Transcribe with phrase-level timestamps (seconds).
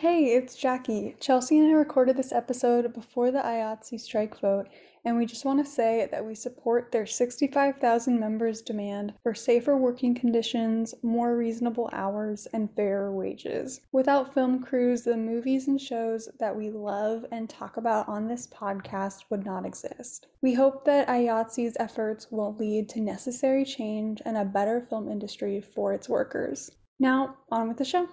[0.00, 1.14] Hey, it's Jackie.
[1.20, 4.66] Chelsea and I recorded this episode before the IATSE strike vote,
[5.04, 9.76] and we just want to say that we support their 65,000 members' demand for safer
[9.76, 13.82] working conditions, more reasonable hours, and fairer wages.
[13.92, 18.46] Without film crews, the movies and shows that we love and talk about on this
[18.46, 20.28] podcast would not exist.
[20.40, 25.60] We hope that IATSE's efforts will lead to necessary change and a better film industry
[25.60, 26.70] for its workers.
[26.98, 28.08] Now, on with the show.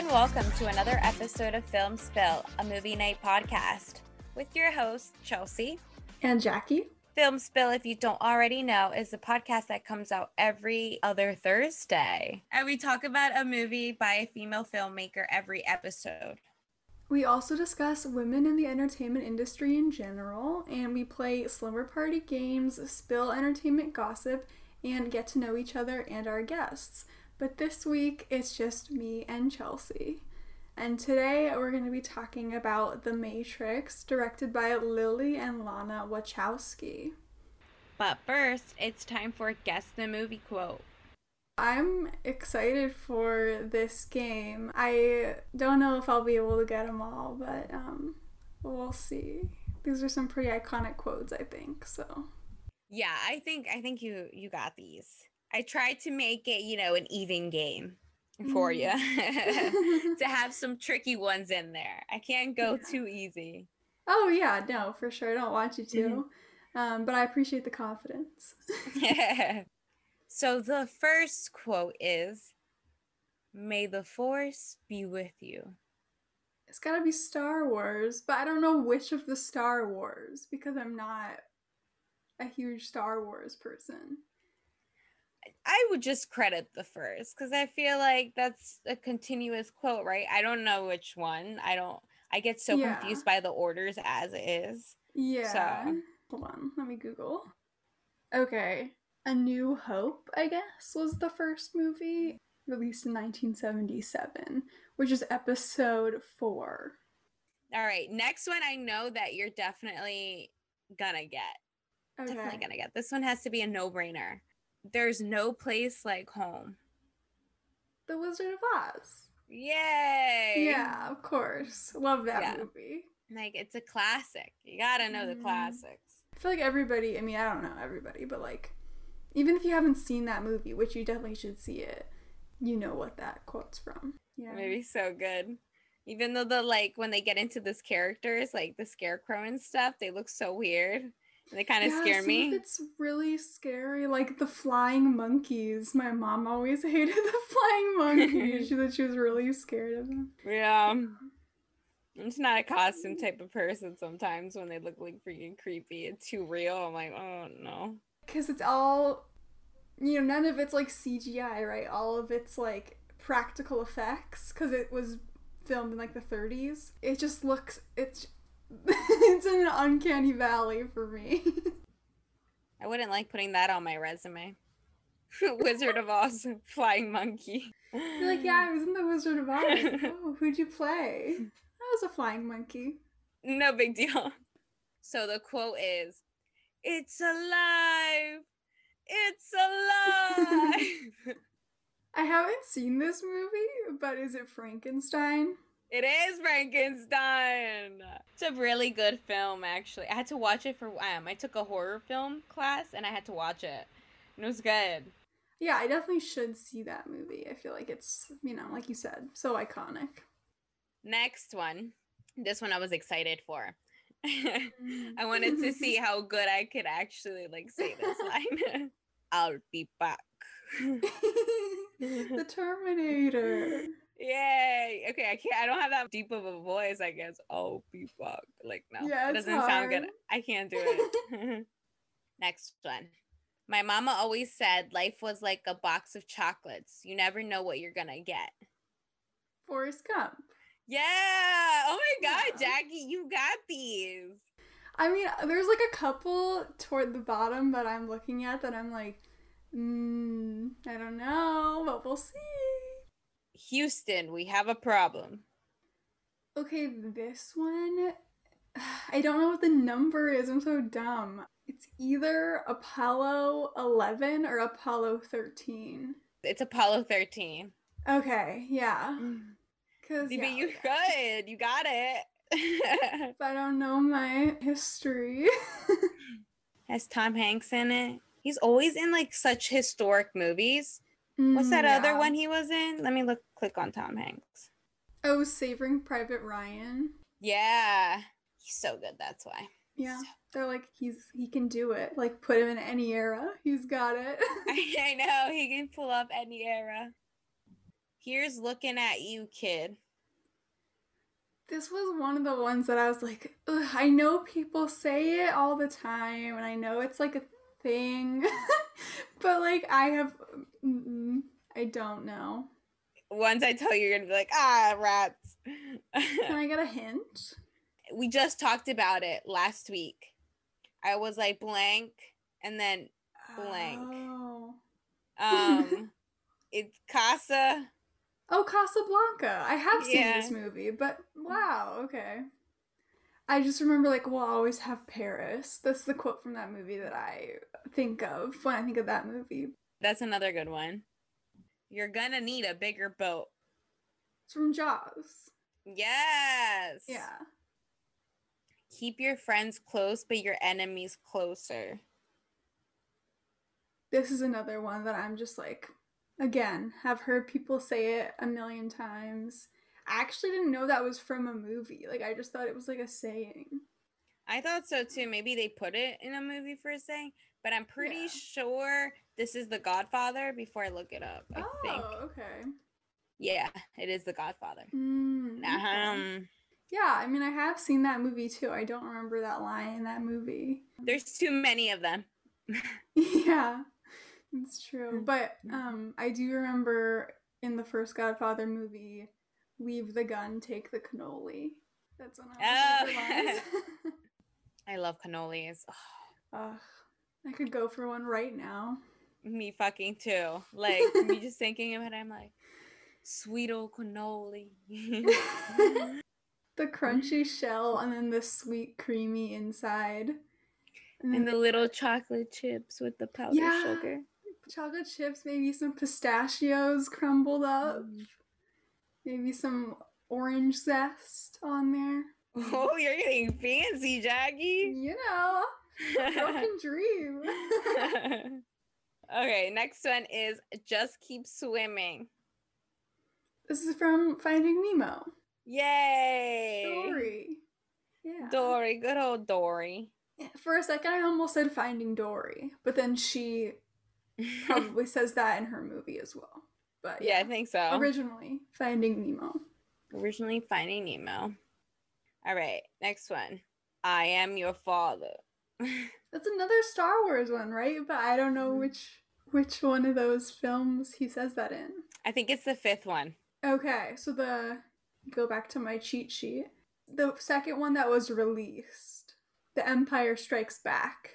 [0.00, 3.96] And welcome to another episode of Film Spill, a movie night podcast
[4.34, 5.78] with your host, Chelsea.
[6.22, 6.86] And Jackie.
[7.14, 11.34] Film Spill, if you don't already know, is a podcast that comes out every other
[11.34, 12.42] Thursday.
[12.50, 16.38] And we talk about a movie by a female filmmaker every episode.
[17.10, 22.20] We also discuss women in the entertainment industry in general, and we play slumber party
[22.20, 24.48] games, spill entertainment gossip,
[24.82, 27.04] and get to know each other and our guests.
[27.40, 30.20] But this week it's just me and Chelsea.
[30.76, 36.06] And today we're going to be talking about The Matrix, directed by Lily and Lana
[36.06, 37.12] Wachowski.
[37.96, 40.82] But first, it's time for Guess the Movie Quote.
[41.56, 44.70] I'm excited for this game.
[44.74, 48.16] I don't know if I'll be able to get them all, but um,
[48.62, 49.48] we'll see.
[49.82, 51.86] These are some pretty iconic quotes, I think.
[51.86, 52.26] So.
[52.90, 55.24] Yeah, I think I think you you got these.
[55.52, 57.96] I tried to make it, you know, an even game
[58.52, 60.16] for you Mm.
[60.18, 62.02] to have some tricky ones in there.
[62.10, 62.88] I can't go Yeah.
[62.90, 63.68] too easy.
[64.06, 65.30] Oh yeah, no, for sure.
[65.32, 65.98] I don't want you to.
[65.98, 66.78] Mm-hmm.
[66.78, 68.54] Um, but I appreciate the confidence.
[68.94, 69.64] yeah.
[70.28, 72.54] so the first quote is
[73.52, 75.74] May the force be with you.
[76.68, 80.76] It's gotta be Star Wars, but I don't know which of the Star Wars because
[80.76, 81.40] I'm not
[82.38, 84.18] a huge Star Wars person.
[85.64, 90.26] I would just credit the first because I feel like that's a continuous quote, right?
[90.30, 91.58] I don't know which one.
[91.64, 92.00] I don't
[92.32, 92.94] I get so Yeah.
[92.94, 94.96] confused by the orders as is.
[95.14, 95.92] Yeah.
[96.30, 97.42] Hold on, let me Google.
[98.34, 98.92] Okay.
[99.26, 104.62] A New Hope, I guess, was the first movie released in 1977,
[104.96, 106.92] which is episode four.
[107.74, 110.52] All right, next one I know that you're definitely
[110.98, 111.42] gonna get.
[112.20, 112.34] Okay.
[112.34, 112.92] Definitely gonna get.
[112.94, 114.40] This one has to be a no-brainer.
[114.84, 116.76] There's no place like home.
[118.06, 119.28] The Wizard of Oz.
[119.48, 120.64] Yay!
[120.70, 121.92] Yeah, of course.
[121.94, 122.56] Love that Yeah.
[122.58, 123.04] movie.
[123.30, 124.52] Like it's a classic.
[124.64, 125.42] You gotta know the Mhm.
[125.42, 126.24] classics.
[126.34, 128.72] I feel like everybody, I mean, I don't know everybody, but like,
[129.34, 132.06] even if you haven't seen that movie, which you definitely should see it,
[132.60, 134.18] you know what that quote's from.
[134.36, 134.54] Yeah.
[134.54, 135.58] Maybe so good.
[136.06, 139.94] Even though the like when they get into this characters, like the scarecrow and stuff,
[140.00, 141.12] they look so weird.
[141.52, 142.54] They kind of Yeah, scare me.
[142.54, 145.94] It's really scary, like the flying monkeys.
[145.94, 148.68] My mom always hated the flying monkeys.
[148.68, 150.30] she said she was really scared of them.
[150.46, 150.90] Yeah.
[150.90, 151.16] I'm
[152.24, 156.18] just not a costume type of person sometimes when they look like freaking creepy and
[156.20, 156.76] too real.
[156.76, 157.96] I'm like, oh no.
[158.26, 159.26] Because it's all,
[159.98, 161.88] you know, none of it's like CGI, right?
[161.88, 165.16] All of it's like practical effects because it was
[165.64, 166.92] filmed in like the 30s.
[167.02, 168.28] It just looks, it's,
[168.86, 171.42] it's in an uncanny valley for me.
[172.82, 174.56] I wouldn't like putting that on my resume.
[175.42, 177.64] Wizard of Oz, flying monkey.
[177.92, 179.62] You're like, yeah, I was in the Wizard of Oz.
[180.24, 181.36] oh, who'd you play?
[181.38, 182.96] I was a flying monkey.
[183.44, 184.32] No big deal.
[185.00, 186.22] So the quote is,
[186.84, 188.40] "It's alive!
[189.06, 191.36] It's alive!"
[192.14, 195.54] I haven't seen this movie, but is it Frankenstein?
[195.90, 198.02] It is Frankenstein.
[198.32, 200.06] It's a really good film, actually.
[200.08, 201.26] I had to watch it for um.
[201.26, 203.86] I took a horror film class and I had to watch it,
[204.36, 205.12] and it was good.
[205.60, 207.46] Yeah, I definitely should see that movie.
[207.50, 210.08] I feel like it's, you know, like you said, so iconic.
[211.04, 211.90] Next one.
[212.36, 213.74] This one I was excited for.
[214.24, 218.16] I wanted to see how good I could actually like say this
[218.72, 218.90] line.
[219.32, 220.20] I'll be back.
[222.00, 223.84] the Terminator.
[224.20, 225.06] Yay!
[225.10, 225.62] Okay, I can't.
[225.62, 227.00] I don't have that deep of a voice.
[227.00, 227.36] I guess.
[227.50, 228.40] I'll be back.
[228.62, 230.06] Like no, Yeah, it doesn't sound good.
[230.30, 231.66] I can't do it.
[232.40, 233.08] Next one.
[233.66, 237.00] My mama always said life was like a box of chocolates.
[237.02, 238.50] You never know what you're gonna get.
[239.66, 240.34] Forrest Gump.
[240.86, 241.00] Yeah.
[241.86, 242.58] Oh my god.
[242.58, 244.32] Jackie, you got these.
[244.96, 248.90] I mean, there's like a couple toward the bottom that I'm looking at that I'm
[248.92, 249.18] like,
[249.74, 252.34] mm, I don't know, but we'll see.
[253.68, 255.40] Houston, we have a problem.
[256.56, 258.12] Okay, this one,
[259.12, 260.48] I don't know what the number is.
[260.48, 261.46] I'm so dumb.
[261.66, 266.14] It's either Apollo 11 or Apollo 13.
[266.42, 267.70] It's Apollo 13.
[268.08, 269.16] Okay, yeah.
[269.20, 269.40] Mm.
[270.08, 271.48] Cause But yeah, you like, good.
[271.48, 272.24] You got it.
[273.40, 275.46] I don't know my history.
[276.88, 278.20] Has Tom Hanks in it?
[278.42, 281.00] He's always in like such historic movies.
[281.54, 282.98] What's that Mm, other one he was in?
[283.02, 284.70] Let me look click on Tom Hanks.
[285.24, 287.10] Oh, Saving Private Ryan.
[287.40, 288.20] Yeah.
[288.58, 289.68] He's so good, that's why.
[289.96, 292.12] Yeah, So- they're like he's he can do it.
[292.16, 294.38] Like put him in any era, he's got it.
[294.68, 297.12] I know he can pull up any era.
[298.18, 299.96] Here's looking at you, kid.
[301.68, 305.44] this was one of the ones that I was like, Ugh, I know people say
[305.46, 307.42] it all the time, and I know it's like a
[307.82, 308.44] thing,
[309.40, 310.32] but like I have,
[311.76, 312.64] I don't know.
[313.30, 315.56] Once I tell you, you're gonna be like, ah, rats.
[315.64, 317.54] Can I get a hint?
[318.12, 320.34] we just talked about it last week.
[321.04, 322.10] I was like blank,
[322.62, 323.08] and then
[323.56, 324.08] Blank.
[324.12, 324.74] Oh.
[325.38, 326.10] um,
[326.72, 327.86] it's Casa.
[328.48, 329.64] Oh, Casablanca.
[329.68, 330.40] I have seen Yeah.
[330.40, 332.40] this movie, but wow, okay.
[333.50, 335.80] I just remember like we'll always have Paris.
[335.82, 337.54] That's the quote from that movie that I
[337.92, 339.66] think of when I think of that movie.
[340.00, 341.02] That's another good one.
[341.90, 343.46] You're gonna need a bigger boat.
[344.46, 345.50] It's from Jaws.
[345.84, 347.02] Yes.
[347.08, 347.38] Yeah.
[348.96, 351.98] Keep your friends close, but your enemies closer.
[354.12, 355.88] This is another one that I'm just like
[356.40, 359.66] again, have heard people say it a million times.
[360.10, 362.06] I actually didn't know that was from a movie.
[362.10, 363.66] Like I just thought it was like a saying.
[364.48, 365.28] I thought so too.
[365.28, 367.30] Maybe they put it in a movie for a saying,
[367.62, 368.28] but I'm pretty Yeah.
[368.28, 371.44] sure this is The Godfather before I look it up.
[371.54, 372.04] I oh, think.
[372.24, 372.70] okay.
[373.38, 374.82] Yeah, it is The Godfather.
[374.94, 375.64] Mm.
[375.64, 376.48] Um,
[376.90, 378.70] Yeah, I mean, I have seen that movie too.
[378.70, 380.82] I don't remember that line in that movie.
[380.98, 382.24] there's too many of them.
[383.14, 383.82] yeah,
[384.52, 385.22] it's true.
[385.22, 385.26] Mm.
[385.26, 387.32] But um, I do remember
[387.62, 389.28] in the first Godfather movie,
[389.80, 391.70] "Leave the gun, take the cannoli."
[392.18, 393.60] That's one of my favorite lines.
[394.86, 395.84] I love cannolis.
[396.52, 396.78] Ugh,
[397.46, 398.98] I could go for one right now.
[399.42, 400.62] me fucking too.
[400.72, 402.52] Like me just thinking of it, I'm like,
[403.22, 404.68] sweet old cannoli.
[406.76, 410.30] the crunchy shell and then the sweet, creamy inside.
[411.22, 413.82] And and the little chocolate chips with the powdered Yeah.
[413.82, 414.20] sugar.
[414.68, 418.26] chocolate chips, maybe some pistachios crumbled up, Mm.
[419.24, 419.96] Maybe some
[420.28, 422.24] orange zest on there.
[422.56, 424.92] Oh, you're getting fancy, Jackie.
[424.96, 425.62] You know,
[426.16, 427.42] can dream.
[429.32, 432.26] okay, next one is just keep swimming.
[433.68, 435.22] this is from Finding Nemo.
[435.66, 437.04] Yay!
[437.06, 437.46] Dory.
[438.24, 438.48] Yeah.
[438.50, 440.10] Dory, good old Dory.
[440.56, 443.72] For a second, I almost said Finding Dory, but then she
[444.66, 446.62] probably says that in her movie as well.
[447.02, 447.96] But yeah, yeah, I think so.
[447.98, 449.52] originally Finding Nemo.
[450.14, 451.54] Originally Finding Nemo.
[452.46, 453.60] All right, next one.
[454.04, 455.32] I am your father.
[455.78, 457.98] That's another Star Wars one, right?
[458.06, 458.78] But I don't know Mhm.
[458.78, 461.90] which which one of those films he says that in.
[462.24, 463.34] I think it's the fifth one.
[463.64, 464.78] Okay, so the
[465.30, 466.66] go back to my cheat sheet.
[467.12, 469.34] The second one that was released,
[469.74, 471.32] The Empire Strikes Back.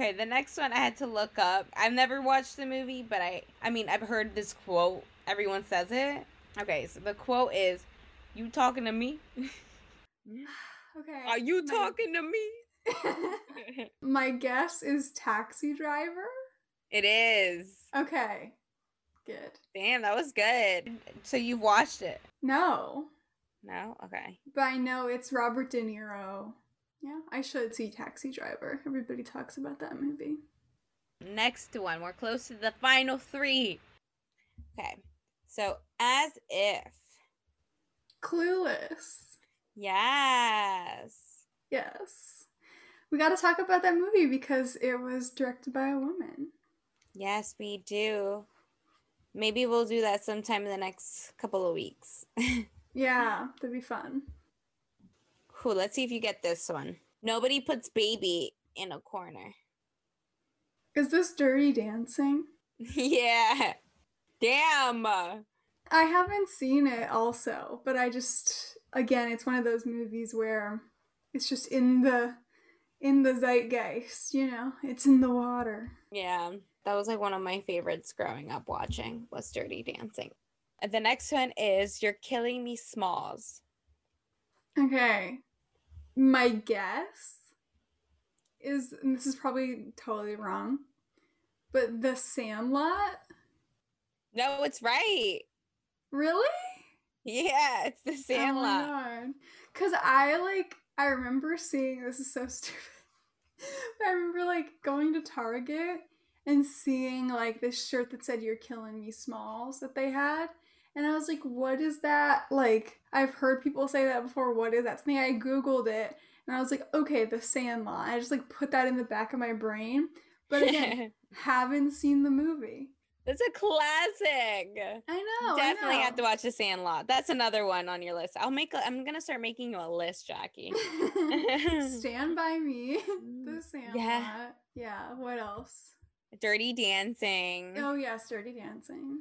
[0.00, 1.66] Okay, the next one I had to look up.
[1.76, 5.04] I've never watched the movie, but I I mean I've heard this quote.
[5.26, 6.24] Everyone says it.
[6.58, 7.82] Okay, so the quote is
[8.34, 9.18] You talking to me?
[10.98, 11.22] Okay.
[11.28, 13.86] Are you my- talking to me?
[14.02, 16.26] my guess is Taxi Driver.
[16.90, 17.74] it is.
[17.96, 18.52] Okay.
[19.24, 19.52] Good.
[19.74, 20.90] Damn, that was good.
[21.22, 22.20] So you've watched it?
[22.42, 23.04] No,
[23.62, 23.96] No?
[24.04, 24.40] Okay.
[24.54, 26.52] but I know it's Robert De Niro.
[27.02, 28.80] Yeah, I should see Taxi Driver.
[28.86, 30.36] Everybody talks about that movie.
[31.20, 32.00] Next one.
[32.00, 33.80] We're close to the final three.
[34.78, 34.96] Okay.
[35.46, 36.92] So as if.
[38.22, 39.38] Clueless.
[39.74, 41.46] Yes.
[41.70, 42.44] Yes.
[43.10, 46.48] We got to talk about that movie because it was directed by a woman.
[47.14, 48.44] Yes, we do.
[49.34, 52.26] Maybe we'll do that sometime in the next couple of weeks.
[52.92, 54.22] Yeah, that'd be fun.
[55.60, 55.74] Cool.
[55.74, 56.96] Let's see if you get this one.
[57.22, 59.52] Nobody puts baby in a corner.
[60.94, 62.44] Is this Dirty Dancing?
[62.78, 63.74] yeah.
[64.40, 65.04] Damn.
[65.04, 65.44] I
[65.90, 70.80] haven't seen it also, but I just again, it's one of those movies where
[71.34, 72.36] it's just in the
[73.02, 74.72] in the zeitgeist, you know.
[74.82, 75.92] It's in the water.
[76.10, 76.52] Yeah.
[76.86, 80.30] That was like one of my favorites growing up watching was Dirty Dancing.
[80.90, 83.60] The next one is You're Killing Me Smalls.
[84.78, 85.40] Okay.
[86.16, 87.54] My guess
[88.60, 90.80] is, and this is probably totally wrong,
[91.72, 93.20] but The Sandlot?
[94.34, 95.40] No, it's right.
[96.10, 96.48] Really?
[97.24, 98.88] Yeah, it's The oh Sandlot.
[98.88, 99.32] Oh.
[99.74, 102.78] Cause I like I remember seeing this is so stupid.
[104.06, 106.00] I remember like going to Target
[106.46, 110.48] and seeing like this shirt that said "You're killing me" Smalls that they had,
[110.96, 114.54] and I was like, "What is that?" Like I've heard people say that before.
[114.54, 115.00] What is that?
[115.00, 118.70] Something I googled it, and I was like, "Okay, The Sandlot." I just like put
[118.70, 120.08] that in the back of my brain,
[120.48, 122.90] but again, haven't seen the movie.
[123.26, 125.02] It's a classic.
[125.08, 125.56] I know.
[125.56, 126.04] Definitely I know.
[126.04, 127.06] have to watch The Sandlot.
[127.06, 128.36] That's another one on your list.
[128.38, 128.72] I'll make.
[128.74, 130.72] A, I'm gonna start making you a list, Jackie.
[131.98, 132.98] Stand by me.
[133.44, 133.96] The Sandlot.
[133.96, 134.48] Yeah.
[134.74, 135.14] Yeah.
[135.16, 135.94] What else?
[136.40, 137.74] Dirty Dancing.
[137.78, 139.20] Oh yes, Dirty Dancing.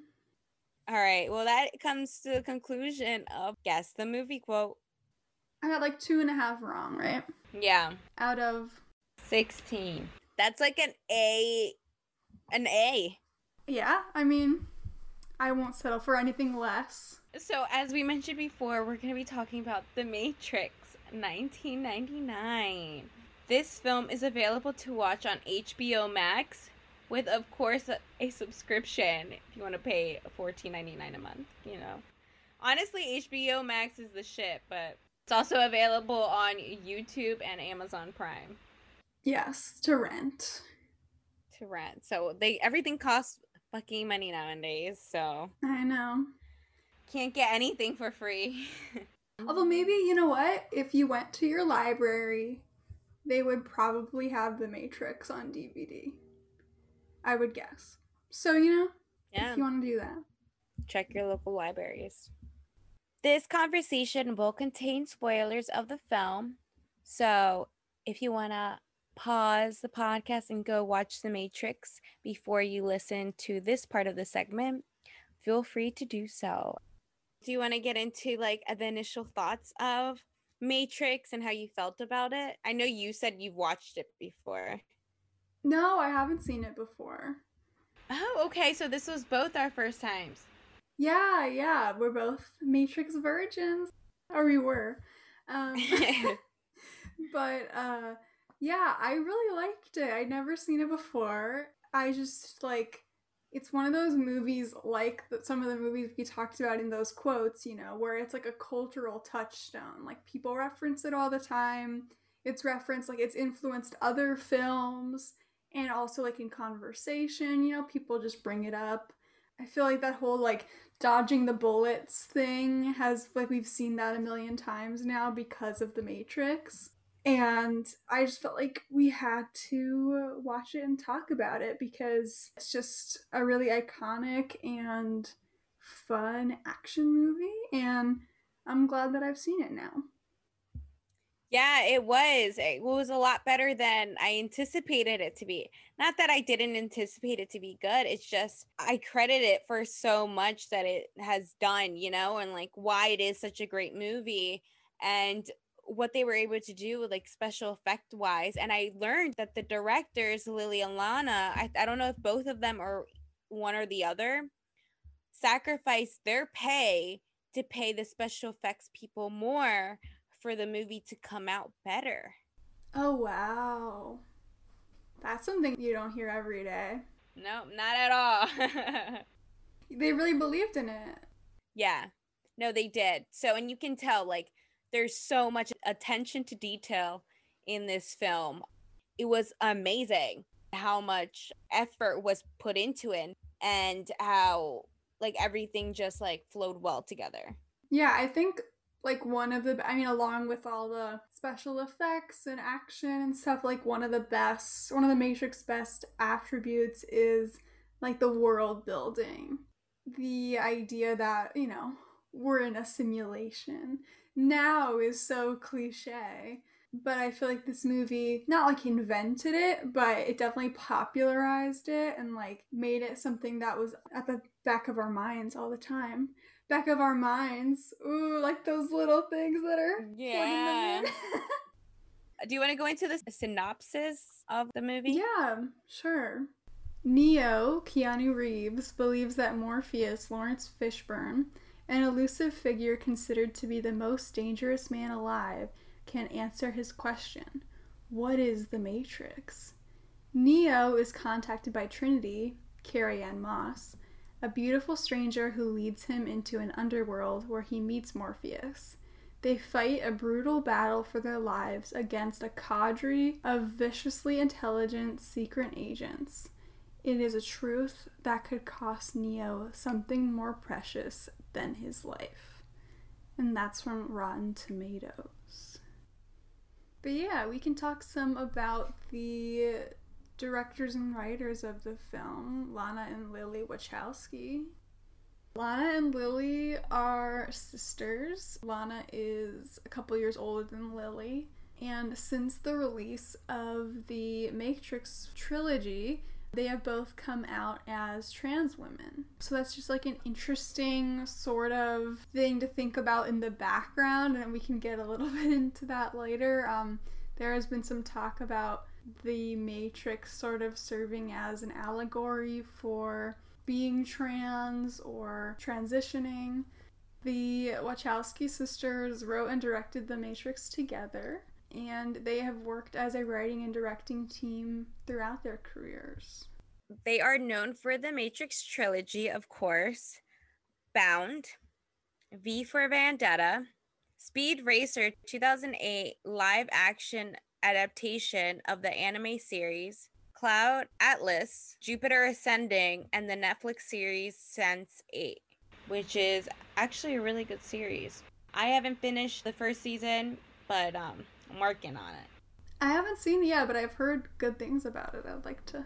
[0.89, 1.31] All right.
[1.31, 4.77] Well, that comes to the conclusion of guess the movie quote.
[5.62, 7.24] I got like two and a half wrong, right?
[7.60, 8.72] Yeah, Out of
[9.24, 10.10] sixteen.
[10.38, 11.74] That's like an A.
[12.51, 13.19] An A.
[13.67, 14.00] yeah.
[14.15, 14.65] I mean,
[15.39, 17.19] I won't settle for anything less.
[17.38, 20.74] So, as we mentioned before, we're going to be talking about The Matrix
[21.12, 23.03] 1999.
[23.48, 26.69] This film is available to watch on HBO Max
[27.10, 31.74] with, of course, a, a subscription if you want to pay $14.99 a month, you
[31.78, 32.01] know.
[32.62, 38.58] Honestly, HBO Max is the shit, but it's also available on YouTube and Amazon Prime
[39.24, 40.62] Yes, to rent.
[41.58, 42.04] to rent.
[42.06, 43.39] So, they everything costs
[43.72, 46.25] fucking money nowadays, so I know.
[47.12, 48.68] can't get anything for free.
[49.48, 50.68] Although maybe you know what?
[50.72, 52.62] If you went to your library,
[53.25, 56.12] they would probably have The Matrix on DVD.
[57.24, 57.98] I would guess.
[58.30, 58.88] So you know,
[59.34, 59.52] yeah.
[59.52, 60.18] if you want to do that.
[60.88, 62.30] check your local libraries.
[63.22, 66.56] This conversation will contain spoilers of the film.
[67.04, 67.68] So
[68.06, 68.80] if you want to
[69.16, 74.16] pause the podcast and go watch The Matrix before you listen to this part of
[74.16, 74.86] the segment,
[75.44, 76.78] feel free to do so.
[77.44, 80.20] Do you want to get into like the initial thoughts of
[80.62, 82.56] Matrix and how you felt about it?
[82.66, 84.82] I know you said you've watched it before.
[85.63, 87.36] No, I haven't seen it before.
[88.10, 88.74] Oh, okay.
[88.74, 90.44] So this was both our first times.
[90.98, 93.89] Yeah, yeah, we're both Matrix virgins,
[94.30, 94.98] or we were.
[95.48, 95.75] Um,
[97.34, 98.16] but uh,
[98.60, 100.12] yeah, I really liked it.
[100.12, 101.68] I'd never seen it before.
[101.94, 103.00] I just like
[103.51, 106.89] it's one of those movies like the, some of the movies we talked about in
[106.89, 110.06] those quotes, you know, where it's like a cultural touchstone.
[110.06, 112.04] Like people reference it all the time.
[112.46, 115.34] It's referenced like it's influenced other films
[115.74, 119.14] and also like in conversation, you know, people just bring it up.
[119.60, 120.68] I feel like that whole like
[121.00, 125.94] dodging the bullets thing has like we've seen that a million times now because of
[125.96, 126.92] the Matrix.
[127.26, 132.52] And I just felt like we had to watch it and talk about it because
[132.56, 135.30] it's just a really iconic and
[136.08, 137.84] fun action movie.
[137.86, 138.22] And
[138.66, 139.92] I'm glad that I've seen it now.
[141.51, 142.60] Yeah, it was.
[142.60, 145.70] Eh, it was a lot better than I anticipated it to be.
[145.98, 148.06] Not that I didn't anticipate it to be good.
[148.06, 152.53] It's just I credit it for so much that it has done, you know, and
[152.53, 154.62] like why it is such a great movie
[155.01, 155.46] and
[155.86, 158.53] what they were able to do with like special effect wise.
[158.56, 162.46] And I learned that the directors, Lily and Lana, I, I don't know if both
[162.46, 163.08] of them or
[163.48, 164.50] one or the other,
[165.32, 167.22] sacrificed their pay
[167.56, 169.98] to pay the special effects people more
[170.39, 172.34] for the movie to come out better.
[172.96, 174.19] Oh, wow.
[175.22, 177.00] That's something you don't hear every day.
[177.36, 179.19] No, not at all.
[179.91, 181.15] They really believed in it.
[181.75, 182.05] yeah.
[182.60, 183.25] No, they did.
[183.31, 184.48] So, and you can tell like
[184.93, 187.24] there's so much attention to detail
[187.65, 188.62] in this film.
[189.17, 190.43] It was amazing
[190.74, 194.84] how much effort was put into it and how
[195.22, 197.55] like everything just like flowed well together.
[197.89, 198.62] Yeah, I think
[199.03, 203.36] like one of the I mean along with all the special effects and action and
[203.36, 207.58] stuff like one of the best one of the Matrix best attributes is
[208.01, 209.60] like the world building.
[210.18, 211.94] The idea that, you know,
[212.34, 214.00] we're in a simulation
[214.36, 216.62] now is so cliche,
[216.94, 222.15] but I feel like this movie not like invented it, but it definitely popularized it
[222.18, 225.77] and like made it something that was at the back of our minds all the
[225.77, 226.29] time
[226.70, 227.94] back of our minds.
[228.06, 231.02] Ooh, like those little things that are Yeah.
[232.48, 235.12] Do you want to go into the synopsis of the movie?
[235.12, 235.58] yeah,
[235.88, 236.46] sure.
[237.04, 241.46] Neo, Keanu Reeves, believes that Morpheus, Laurence Fishburne,
[241.88, 245.70] An elusive figure considered to be the most dangerous man alive
[246.06, 247.64] can answer his question
[248.10, 249.74] What is the Matrix?
[250.34, 253.96] Neo is contacted by Trinity, Carrie-Anne Moss,
[254.41, 258.96] a beautiful stranger who leads him into an underworld where he meets Morpheus.
[259.41, 265.74] They fight a brutal battle for their lives against a cadre of viciously intelligent secret
[265.77, 266.50] agents.
[267.03, 272.63] It is a truth that could cost Neo something more precious than his life.
[273.38, 275.79] And that's from Rotten Tomatoes.
[277.01, 279.86] But yeah, we can talk some about the
[280.39, 284.63] directors and writers of the film, Lana and Lily Wachowski.
[285.55, 288.58] Lana and Lily are sisters.
[288.63, 291.50] Lana is a couple years older than Lily.
[291.81, 298.77] And since the release of the Matrix trilogy, they have both come out as trans
[298.77, 299.25] women.
[299.39, 304.36] So that's just like an interesting sort of thing to think about in the background,
[304.38, 306.67] and we can get a little bit into that later.
[306.67, 307.00] Um,
[307.36, 308.86] there has been some talk about
[309.24, 316.63] the Matrix sort of serving as an allegory for being trans or transitioning.
[317.24, 321.44] The Wachowski sisters wrote and directed The Matrix together,
[321.75, 326.48] and they have worked as a writing and directing team throughout their careers.
[327.06, 330.20] They are known for the Matrix trilogy, of course,
[330.96, 331.46] Bound,
[332.32, 333.66] V for Vendetta,
[334.18, 343.30] Speed Racer 2008 live action adaptation of the anime series, Cloud Atlas, Jupiter Ascending, and
[343.30, 345.39] the Netflix series Sense 8,
[345.88, 346.48] which is
[346.78, 348.24] actually a really good series.
[348.54, 350.38] I haven't finished the first season,
[350.68, 352.28] but um, I'm working on it.
[352.82, 355.25] I haven't seen it yet, but I've heard good things about it.
[355.28, 355.86] I'd like to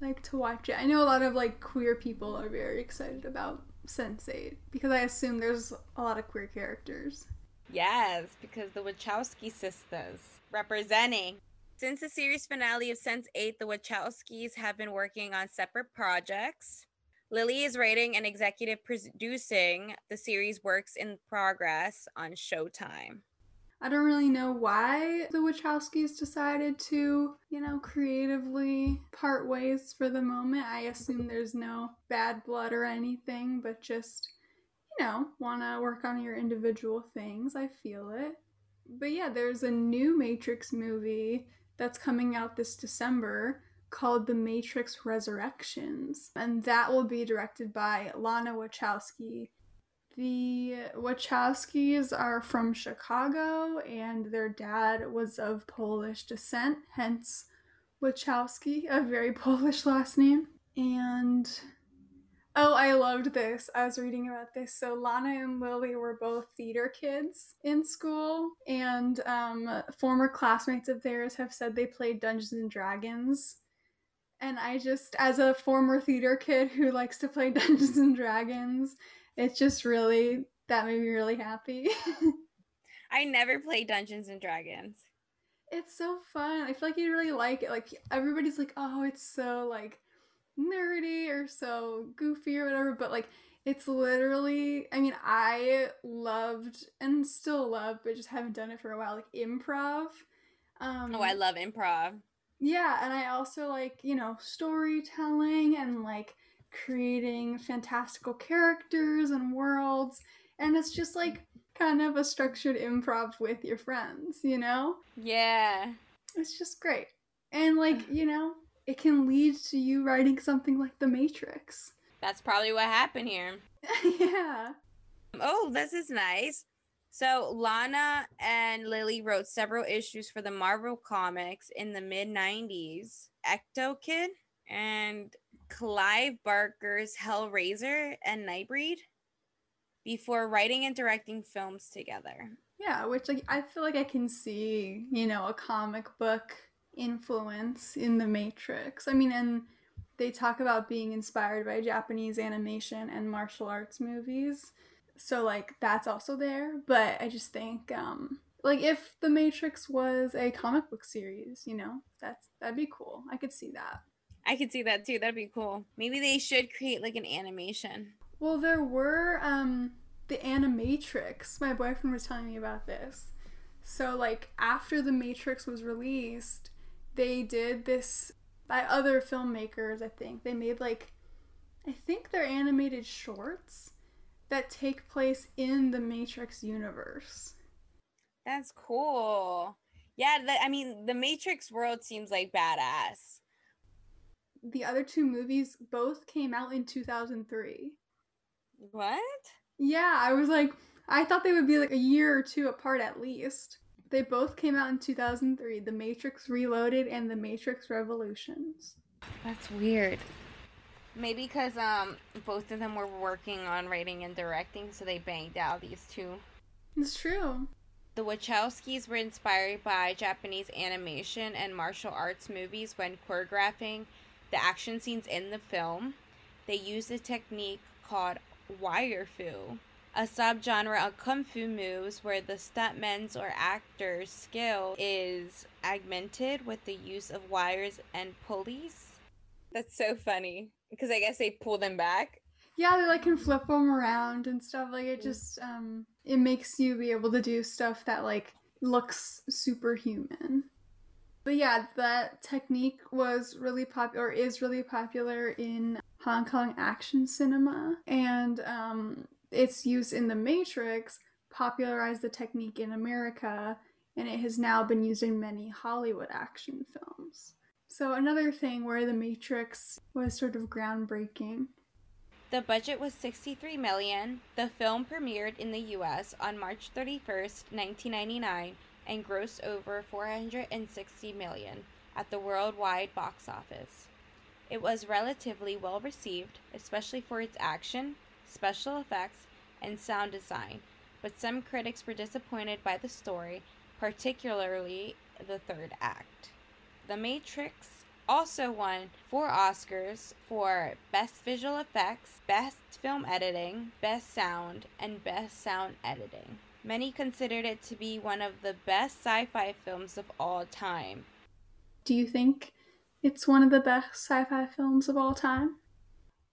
[0.00, 0.76] like to watch it.
[0.78, 5.00] I know a lot of like queer people are very excited about Sense8 because I
[5.00, 7.26] assume there's a lot of queer characters.
[7.72, 10.18] Yes, because the Wachowski sisters
[10.54, 11.38] representing.
[11.76, 16.86] Since the series finale of Sense8, the Wachowskis have been working on separate projects.
[17.30, 23.18] Lily is writing and executive producing the series Works in Progress on Showtime.
[23.82, 30.08] I don't really know why the Wachowskis decided to, you know, creatively part ways for
[30.08, 30.64] the moment.
[30.64, 34.28] I assume there's no bad blood or anything, but just,
[34.98, 37.56] you know, want to work on your individual things.
[37.56, 38.36] I feel it.
[38.88, 45.04] But yeah, there's a new Matrix movie that's coming out this December called The Matrix
[45.04, 49.50] Resurrections, and that will be directed by Lana Wachowski.
[50.16, 57.46] The Wachowskis are from Chicago, and their dad was of Polish descent, hence
[58.02, 60.48] Wachowski, a very Polish last name.
[60.76, 61.48] And
[62.56, 63.68] Oh, I loved this.
[63.74, 64.78] I was reading about this.
[64.78, 71.02] So Lana and Lily were both theater kids in school, and um, former classmates of
[71.02, 73.56] theirs have said they played Dungeons and Dragons.
[74.40, 78.96] And I just, as a former theater kid who likes to play Dungeons and Dragons,
[79.36, 81.88] it's just really that made me really happy.
[83.10, 84.96] I never played Dungeons and Dragons.
[85.70, 86.62] It's so fun.
[86.62, 87.70] I feel like you really like it.
[87.70, 89.98] Like everybody's like, "Oh, it's so like
[90.58, 93.28] nerdy or so goofy or whatever, but like
[93.64, 98.92] it's literally I mean, I loved and still love, but just haven't done it for
[98.92, 100.06] a while, like improv.
[100.80, 102.14] Um, oh, I love improv.
[102.60, 106.34] Yeah, and I also like, you know, storytelling and like
[106.70, 110.20] creating fantastical characters and worlds.
[110.58, 111.42] And it's just like
[111.74, 114.96] kind of a structured improv with your friends, you know?
[115.16, 115.92] Yeah.
[116.36, 117.08] It's just great.
[117.52, 118.54] And like, you know,
[118.86, 121.92] it can lead to you writing something like The Matrix.
[122.20, 123.58] That's probably what happened here.
[124.18, 124.72] yeah.
[125.40, 126.64] Oh, this is nice.
[127.10, 133.28] So, Lana and Lily wrote several issues for the Marvel Comics in the mid 90s
[133.46, 134.28] Ectokid
[134.68, 135.32] and
[135.68, 138.98] Clive Barker's Hellraiser and Nightbreed
[140.04, 142.50] before writing and directing films together.
[142.78, 146.54] Yeah, which like I feel like I can see, you know, a comic book
[146.96, 149.08] influence in the Matrix.
[149.08, 149.62] I mean, and
[150.16, 154.72] they talk about being inspired by Japanese animation and martial arts movies.
[155.16, 160.34] So like that's also there, but I just think um like if the Matrix was
[160.34, 163.22] a comic book series, you know, that's that'd be cool.
[163.30, 164.00] I could see that.
[164.46, 165.18] I could see that too.
[165.18, 165.84] That'd be cool.
[165.96, 168.12] Maybe they should create like an animation.
[168.40, 169.92] Well, there were um
[170.28, 171.60] the Animatrix.
[171.60, 173.32] My boyfriend was telling me about this.
[173.82, 176.70] So like after the Matrix was released,
[177.14, 178.32] they did this
[178.66, 180.42] by other filmmakers, I think.
[180.42, 181.12] They made like
[181.86, 183.92] I think they're animated shorts
[184.48, 187.54] that take place in the Matrix universe.
[188.46, 189.76] That's cool.
[190.16, 193.40] Yeah, the, I mean, the Matrix world seems like badass.
[194.62, 197.90] The other two movies both came out in 2003.
[198.92, 199.20] What?
[199.78, 200.72] Yeah, I was like,
[201.08, 203.78] I thought they would be like a year or two apart at least.
[204.10, 208.94] They both came out in 2003 The Matrix Reloaded and The Matrix Revolutions.
[209.42, 210.18] That's weird.
[211.16, 215.56] Maybe because um both of them were working on writing and directing, so they banged
[215.56, 216.34] out these two.
[216.96, 217.66] It's true.
[218.14, 224.04] The Wachowskis were inspired by Japanese animation and martial arts movies when choreographing
[224.52, 226.14] the action scenes in the film.
[226.66, 228.38] They used a technique called
[228.80, 229.78] wire fu,
[230.16, 236.84] a subgenre of kung fu moves where the stuntman's or actor's skill is augmented with
[236.84, 239.12] the use of wires and pulleys.
[239.72, 242.40] That's so funny because I guess they pull them back.
[242.76, 244.88] Yeah, they like can flip them around and stuff.
[244.92, 249.42] Like it just um it makes you be able to do stuff that like looks
[249.48, 250.64] superhuman.
[251.44, 257.96] But yeah, that technique was really popular, is really popular in Hong Kong action cinema,
[258.06, 261.18] and um, its use in The Matrix
[261.50, 263.76] popularized the technique in America,
[264.16, 267.54] and it has now been used in many Hollywood action films.
[267.88, 271.66] So, another thing where The Matrix was sort of groundbreaking.
[272.50, 274.40] The budget was 63 million.
[274.56, 281.84] The film premiered in the US on March 31st, 1999 and grossed over 460 million
[282.16, 284.06] at the worldwide box office.
[284.70, 288.16] It was relatively well received, especially for its action,
[288.54, 289.46] special effects,
[289.82, 290.80] and sound design,
[291.20, 293.62] but some critics were disappointed by the story,
[294.00, 295.14] particularly
[295.46, 296.50] the third act.
[297.08, 297.88] The Matrix
[298.28, 305.62] also won four Oscars for Best Visual Effects, Best Film Editing, Best Sound, and Best
[305.62, 306.58] Sound Editing.
[306.82, 311.24] Many considered it to be one of the best sci fi films of all time.
[312.04, 312.72] Do you think
[313.22, 315.76] it's one of the best sci fi films of all time?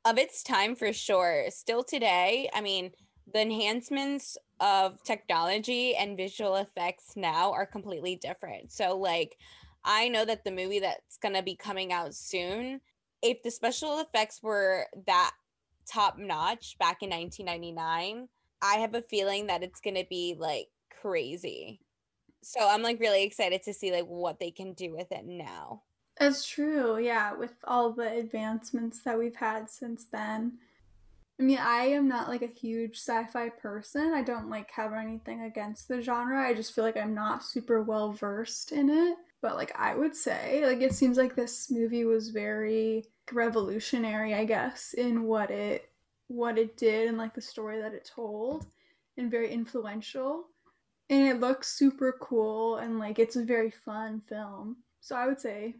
[0.03, 1.45] Of its time, for sure.
[1.49, 2.91] Still today, I mean,
[3.31, 8.71] the enhancements of technology and visual effects now are completely different.
[8.71, 9.37] So, like,
[9.83, 12.81] I know that the movie that's going to be coming out soon,
[13.21, 15.31] if the special effects were that
[15.87, 18.27] top notch back in 1999,
[18.61, 20.67] I have a feeling that it's going to be like
[21.01, 21.79] crazy.
[22.43, 25.83] So I'm like really excited to see like what they can do with it now.
[26.21, 26.99] That's true.
[26.99, 30.59] Yeah, with all the advancements that we've had since then.
[31.39, 34.13] I mean, I am not like a huge sci-fi person.
[34.13, 36.39] I don't like have anything against the genre.
[36.39, 39.17] I just feel like I'm not super well versed in it.
[39.41, 44.45] But like I would say, like it seems like this movie was very revolutionary, I
[44.45, 45.89] guess, in what it
[46.27, 48.67] what it did and like the story that it told
[49.17, 50.45] and very influential
[51.09, 55.41] and it looks super cool and like it's a very fun film so i would
[55.41, 55.75] say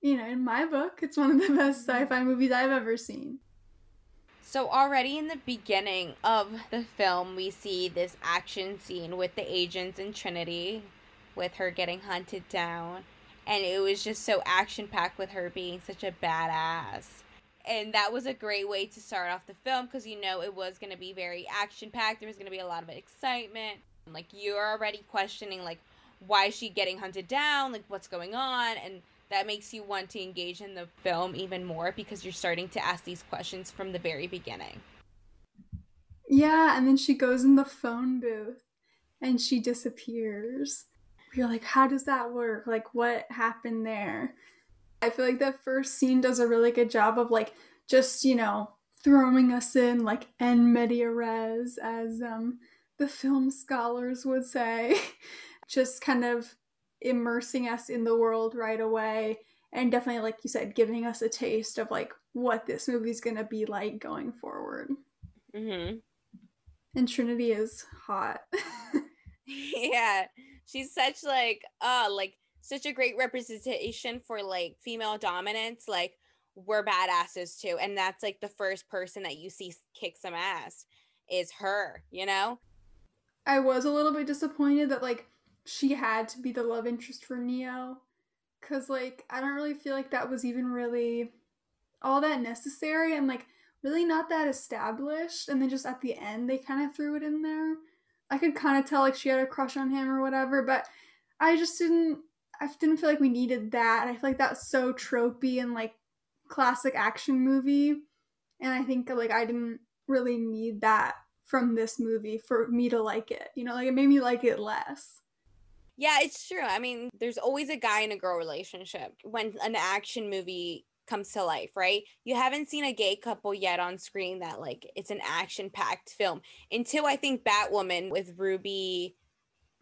[0.00, 1.90] you know in my book it's one of the best mm-hmm.
[1.90, 3.38] sci-fi movies i've ever seen.
[4.42, 9.48] So already in the beginning of the film we see this action scene with the
[9.48, 10.82] agents and trinity
[11.36, 13.04] with her getting hunted down.
[13.46, 17.06] And it was just so action packed with her being such a badass.
[17.64, 20.54] And that was a great way to start off the film because you know it
[20.54, 22.88] was going to be very action packed there was going to be a lot of
[22.88, 23.78] excitement.
[24.12, 25.78] Like you're already questioning like
[26.26, 27.72] why is she getting hunted down?
[27.72, 28.76] Like what's going on?
[28.84, 32.68] And that makes you want to engage in the film even more because you're starting
[32.70, 34.80] to ask these questions from the very beginning.
[36.28, 38.62] Yeah and then she goes in the phone booth
[39.20, 40.86] and she disappears.
[41.34, 42.66] You're like how does that work?
[42.66, 44.34] Like what happened there?
[45.02, 47.54] I feel like that first scene does a really good job of like
[47.88, 48.70] just, you know,
[49.02, 52.58] throwing us in like en media res, as um,
[52.98, 54.96] the film scholars would say,
[55.68, 56.54] just kind of
[57.00, 59.38] immersing us in the world right away.
[59.72, 63.44] And definitely, like you said, giving us a taste of like what this movie's gonna
[63.44, 64.90] be like going forward.
[65.54, 65.96] Mm-hmm.
[66.96, 68.40] And Trinity is hot.
[69.46, 70.26] yeah,
[70.70, 76.18] she's such like uh like such a great representation for like female dominance like
[76.54, 80.86] we're badasses too and that's like the first person that you see kick some ass
[81.30, 82.58] is her you know
[83.46, 85.26] i was a little bit disappointed that like
[85.66, 87.96] she had to be the love interest for neo
[88.60, 91.32] because like i don't really feel like that was even really
[92.02, 93.46] all that necessary and like
[93.82, 97.22] really not that established and then just at the end they kind of threw it
[97.22, 97.76] in there
[98.30, 100.86] i could kind of tell like she had a crush on him or whatever but
[101.40, 102.18] i just didn't
[102.60, 104.06] I didn't feel like we needed that.
[104.06, 105.94] I feel like that's so tropey and like
[106.48, 107.94] classic action movie.
[108.60, 111.14] And I think like I didn't really need that
[111.46, 113.48] from this movie for me to like it.
[113.56, 115.22] You know, like it made me like it less.
[116.00, 116.62] Yeah, it's true.
[116.62, 121.30] I mean, there's always a guy and a girl relationship when an action movie comes
[121.32, 122.04] to life, right?
[122.24, 126.40] You haven't seen a gay couple yet on screen that like it's an action-packed film
[126.72, 129.14] until I think Batwoman with Ruby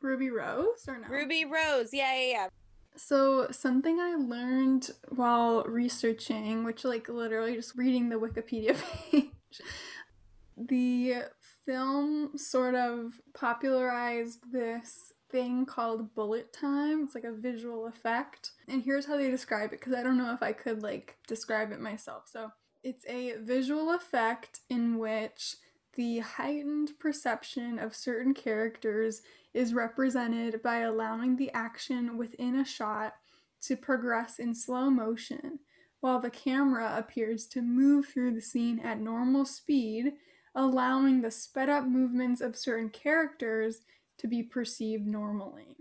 [0.00, 1.06] Ruby Rose or no?
[1.06, 1.90] Ruby Rose.
[1.92, 2.48] Yeah, yeah, yeah.
[2.96, 8.76] So, something I learned while researching, which like literally just reading the Wikipedia
[9.12, 9.30] page,
[10.56, 11.26] the
[11.64, 17.04] film sort of popularized this thing called bullet time.
[17.04, 18.52] It's like a visual effect.
[18.68, 21.72] And here's how they describe it because I don't know if I could like describe
[21.72, 22.24] it myself.
[22.26, 22.50] So,
[22.82, 25.56] it's a visual effect in which
[25.94, 29.20] the heightened perception of certain characters
[29.52, 33.14] is represented by allowing the action within a shot
[33.62, 35.58] to progress in slow motion,
[36.00, 40.12] while the camera appears to move through the scene at normal speed,
[40.54, 43.80] allowing the sped up movements of certain characters
[44.18, 45.76] to be perceived normally.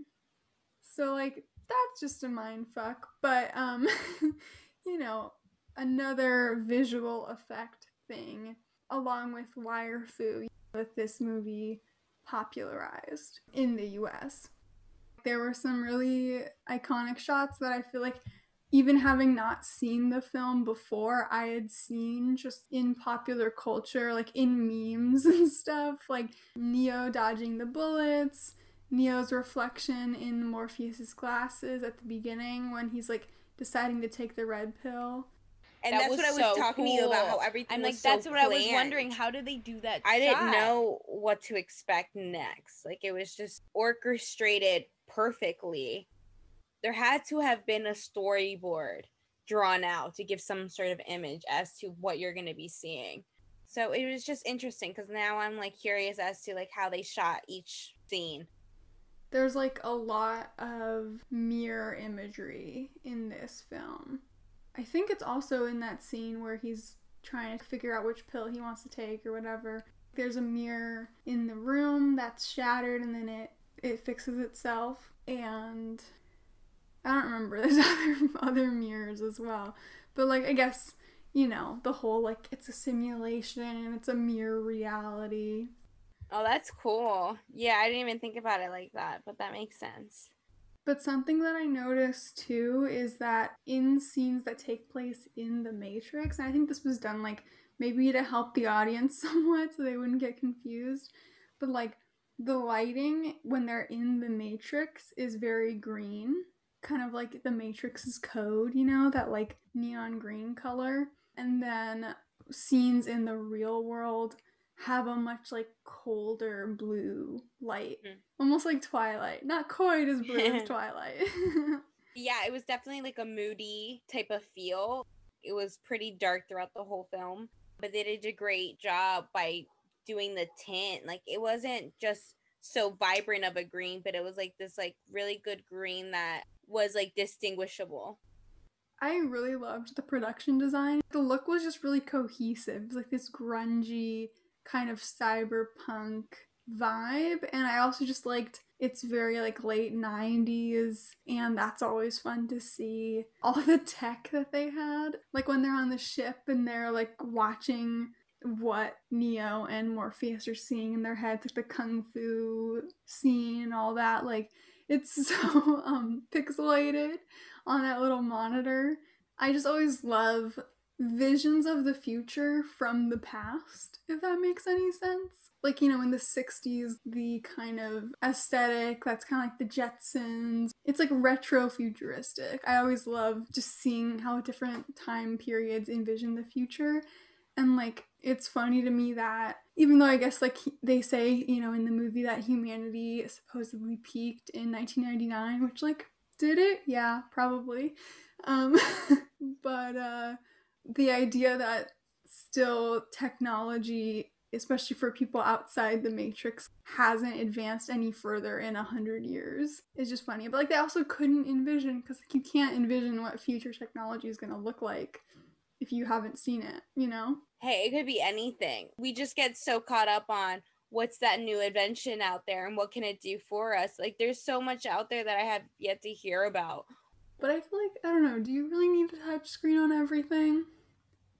[0.80, 3.86] So, like, that's just a mind fuck, but, um,
[4.86, 5.32] you know,
[5.76, 8.56] another visual effect thing,
[8.90, 11.80] along with wire fu that this movie
[12.26, 14.48] popularized in the US.
[15.24, 18.20] There were some really iconic shots that I feel like
[18.70, 24.30] even having not seen the film before, I had seen just in popular culture, like
[24.34, 28.54] in memes and stuff, like Neo dodging the bullets,
[28.90, 34.44] Neo's reflection in Morpheus's glasses at the beginning when he's like deciding to take the
[34.44, 35.26] red pill.
[35.84, 37.42] And That that's what I was so talking to you about how cool.
[37.46, 39.10] everything I'm was like, so that's what I was wondering.
[39.12, 40.02] How did they do that?
[40.04, 42.84] I didn't know what to expect next.
[42.84, 46.08] Like it was just orchestrated perfectly.
[46.82, 49.02] There had to have been a storyboard
[49.46, 52.68] drawn out to give some sort of image as to what you're going to be
[52.68, 53.24] seeing.
[53.66, 57.02] So it was just interesting cuz now I'm like curious as to like how they
[57.02, 58.46] shot each scene.
[59.30, 64.20] There's like a lot of mirror imagery in this film.
[64.76, 68.46] I think it's also in that scene where he's trying to figure out which pill
[68.46, 69.84] he wants to take or whatever.
[70.14, 76.02] There's a mirror in the room that's shattered and then it it fixes itself and
[77.04, 79.74] I don't remember there's other other mirrors as well.
[80.14, 80.94] But like I guess,
[81.32, 85.68] you know, the whole like it's a simulation, and it's a mirror reality.
[86.30, 87.38] Oh, that's cool.
[87.54, 90.28] Yeah, I didn't even think about it like that, but that makes sense.
[90.84, 95.72] But something that I noticed too is that in scenes that take place in the
[95.72, 97.44] Matrix, and I think this was done like
[97.78, 101.12] maybe to help the audience somewhat so they wouldn't get confused,
[101.60, 101.96] but like
[102.38, 106.44] the lighting when they're in the Matrix is very green,
[106.82, 111.08] kind of like the Matrix's code, you know, that like neon green color.
[111.36, 112.14] And then
[112.50, 114.36] scenes in the real world
[114.84, 118.16] have a much like colder blue light Mhm.
[118.38, 121.16] almost like twilight not quite as blue as twilight
[122.14, 125.06] Yeah, it was definitely like a moody type of feel.
[125.44, 127.48] It was pretty dark throughout the whole film,
[127.80, 129.66] but they did a great job by
[130.06, 131.06] doing the tint.
[131.06, 134.96] Like it wasn't just so vibrant of a green, but it was like this like
[135.12, 138.18] really good green that was like distinguishable.
[139.00, 143.10] i really loved the production design the look was just really cohesive it was like
[143.10, 144.28] this grungy
[144.64, 146.24] kind of cyberpunk
[146.78, 152.46] vibe and i also just liked it's very like late 90s and that's always fun
[152.46, 156.68] to see all the tech that they had like when they're on the ship and
[156.68, 158.10] they're like watching
[158.42, 163.74] what Neo and Morpheus are seeing in their heads, like the kung fu scene and
[163.74, 164.24] all that.
[164.24, 164.50] Like
[164.88, 167.16] it's so um pixelated
[167.66, 168.96] on that little monitor.
[169.38, 170.58] I just always love
[170.98, 175.52] visions of the future from the past, if that makes any sense.
[175.62, 179.80] Like, you know, in the 60s, the kind of aesthetic that's kind of like the
[179.80, 180.70] Jetsons.
[180.84, 182.60] It's like retro futuristic.
[182.66, 187.02] I always love just seeing how different time periods envision the future.
[187.58, 191.60] And like, it's funny to me that even though I guess like they say, you
[191.60, 196.06] know, in the movie that humanity supposedly peaked in 1999, which like
[196.38, 196.80] did it?
[196.86, 197.94] Yeah, probably.
[198.44, 198.76] Um
[199.62, 200.34] but uh
[200.96, 201.90] the idea that
[202.26, 209.24] still technology especially for people outside the matrix hasn't advanced any further in a hundred
[209.24, 213.20] years is just funny but like they also couldn't envision because like, you can't envision
[213.20, 215.20] what future technology is going to look like
[215.80, 218.88] if you haven't seen it you know Hey, it could be anything.
[218.98, 222.92] We just get so caught up on what's that new invention out there and what
[222.92, 223.92] can it do for us.
[223.98, 226.86] Like there's so much out there that I have yet to hear about.
[227.40, 228.40] But I feel like I don't know.
[228.40, 230.64] Do you really need a touch screen on everything?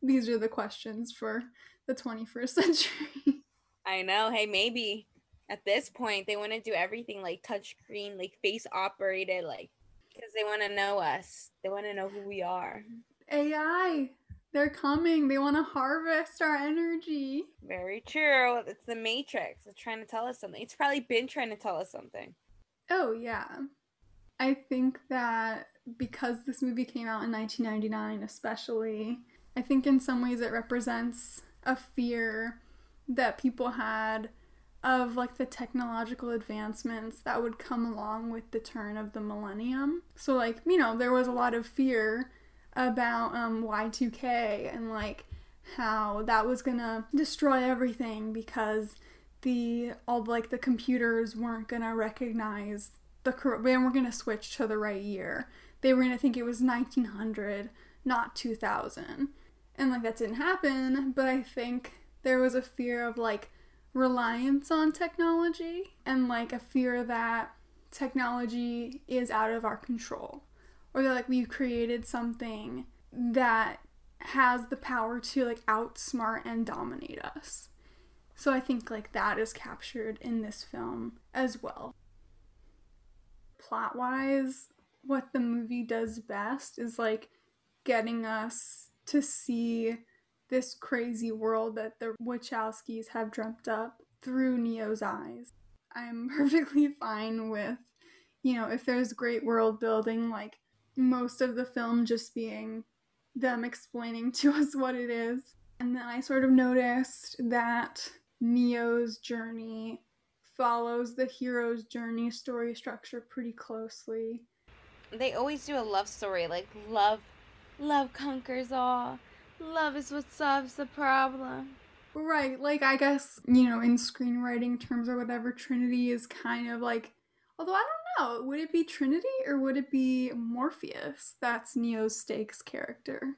[0.03, 1.43] These are the questions for
[1.87, 3.43] the 21st century.
[3.87, 4.31] I know.
[4.31, 5.07] Hey, maybe
[5.49, 9.71] at this point they want to do everything like touchscreen, like face operated, like
[10.15, 11.51] because they want to know us.
[11.63, 12.83] They want to know who we are.
[13.31, 14.11] AI.
[14.53, 15.29] They're coming.
[15.29, 17.45] They want to harvest our energy.
[17.63, 18.61] Very true.
[18.67, 19.67] It's the Matrix.
[19.67, 20.61] It's trying to tell us something.
[20.61, 22.35] It's probably been trying to tell us something.
[22.91, 23.47] Oh, yeah.
[24.41, 25.67] I think that
[25.99, 29.19] because this movie came out in 1999, especially,
[29.57, 32.61] I think in some ways it represents a fear
[33.09, 34.31] that people had
[34.85, 40.03] of like the technological advancements that would come along with the turn of the millennium.
[40.15, 42.31] So, like, you know, there was a lot of fear
[42.79, 45.25] about um, Y2K and like
[45.77, 48.95] how that was gonna destroy everything because
[49.43, 52.93] the all like the computers weren't gonna recognize
[53.25, 55.49] the they weren't gonna switch to the right year.
[55.81, 57.71] They were gonna think it was 1900,
[58.05, 59.29] not 2000,
[59.77, 61.11] and like that didn't happen.
[61.11, 63.51] But I think there was a fear of like
[63.93, 67.55] reliance on technology and like a fear that
[67.91, 70.45] technology is out of our control
[70.99, 73.79] or like we've created something that
[74.21, 77.69] has the power to like outsmart and dominate us.
[78.35, 81.95] So I think like that is captured in this film as well.
[83.59, 84.67] Plot wise,
[85.05, 87.29] what the movie does best is like
[87.85, 89.97] getting us to see
[90.51, 95.53] this crazy world that the Wachowskis have dreamt up through Neo's eyes.
[95.95, 97.79] I'm perfectly fine with,
[98.43, 100.59] you know, if there's great world building, like
[100.99, 102.85] most of the film just being
[103.35, 105.55] them explaining to us what it is.
[105.81, 110.03] And then I sort of noticed that Neo's journey
[110.57, 114.43] follows the hero's journey story structure pretty closely.
[115.13, 117.21] They always do a love story, like love
[117.79, 119.21] love conquers all.
[119.61, 121.71] Love is what solves the problem.
[122.13, 126.81] Right, like I guess, you know, in screenwriting terms or whatever, Trinity is kind of
[126.81, 127.13] like
[127.59, 127.98] although I don't
[128.43, 131.35] would it be Trinity or would it be Morpheus?
[131.41, 133.35] That's Neo's Stakes character.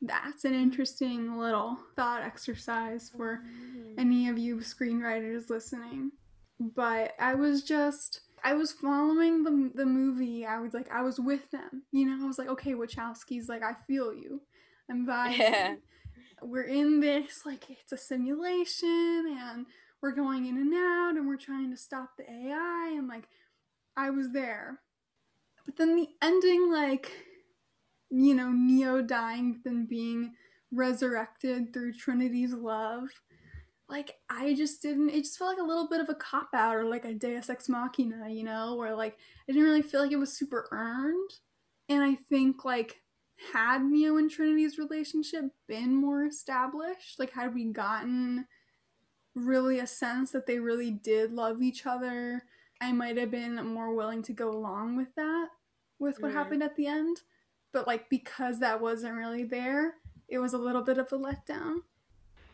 [0.00, 3.98] That's an interesting little thought exercise for mm-hmm.
[3.98, 6.10] any of you screenwriters listening.
[6.58, 10.44] But I was just I was following the the movie.
[10.44, 11.84] I was like I was with them.
[11.92, 14.40] You know, I was like, okay, Wachowski's like I feel you.
[14.90, 15.38] I'm vibing.
[15.38, 15.74] Yeah.
[16.42, 19.64] We're in this, like, it's a simulation, and
[20.02, 23.28] we're going in and out, and we're trying to stop the AI, and like,
[23.96, 24.80] I was there.
[25.66, 27.12] But then the ending, like,
[28.10, 30.34] you know, Neo dying, but then being
[30.70, 33.08] resurrected through Trinity's love.
[33.88, 36.76] Like, I just didn't, it just felt like a little bit of a cop out
[36.76, 40.12] or like a Deus Ex Machina, you know, where like, I didn't really feel like
[40.12, 41.30] it was super earned.
[41.88, 43.02] And I think, like,
[43.52, 47.18] had Neo and Trinity's relationship been more established?
[47.18, 48.46] Like, had we gotten
[49.34, 52.44] really a sense that they really did love each other?
[52.82, 55.48] I might have been more willing to go along with that,
[55.98, 56.34] with what mm.
[56.34, 57.18] happened at the end.
[57.72, 59.94] But, like, because that wasn't really there,
[60.28, 61.78] it was a little bit of a letdown.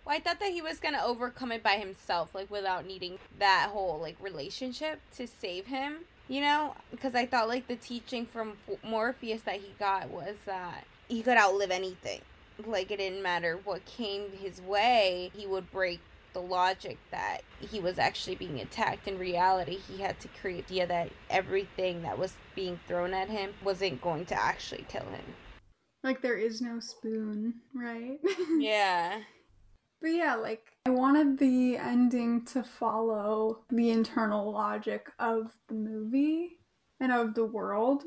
[0.05, 3.69] Well, I thought that he was gonna overcome it by himself, like without needing that
[3.73, 8.53] whole like relationship to save him you know because i thought like the teaching from
[8.85, 12.21] morpheus that he got was that he could outlive anything
[12.67, 16.01] like it didn't matter what came his way he would break
[16.33, 20.83] the logic that he was actually being attacked in reality he had to create the
[20.83, 25.35] idea that everything that was being thrown at him wasn't going to actually kill him
[26.03, 28.19] like there is no spoon right
[28.59, 29.19] yeah
[30.01, 36.59] but yeah, like I wanted the ending to follow the internal logic of the movie
[37.01, 38.05] and of the world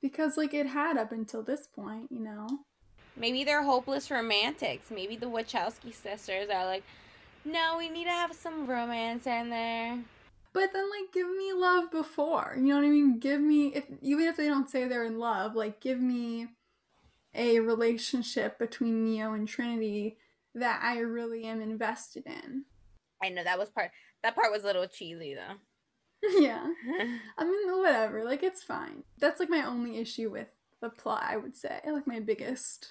[0.00, 2.46] because like it had up until this point, you know.
[3.18, 4.90] Maybe they're hopeless romantics.
[4.90, 6.84] Maybe the Wachowski sisters are like,
[7.46, 9.98] "No, we need to have some romance in there."
[10.52, 12.54] But then like give me love before.
[12.56, 13.18] You know what I mean?
[13.18, 16.48] Give me if even if they don't say they're in love, like give me
[17.34, 20.16] a relationship between Neo and Trinity
[20.54, 22.64] that I really am invested in.
[23.22, 23.90] I know that was part
[24.22, 25.56] that part was a little cheesy though.
[26.40, 26.66] yeah.
[27.38, 29.02] I mean whatever, like it's fine.
[29.18, 30.48] That's like my only issue with
[30.80, 31.80] the plot, I would say.
[31.86, 32.88] Like my biggest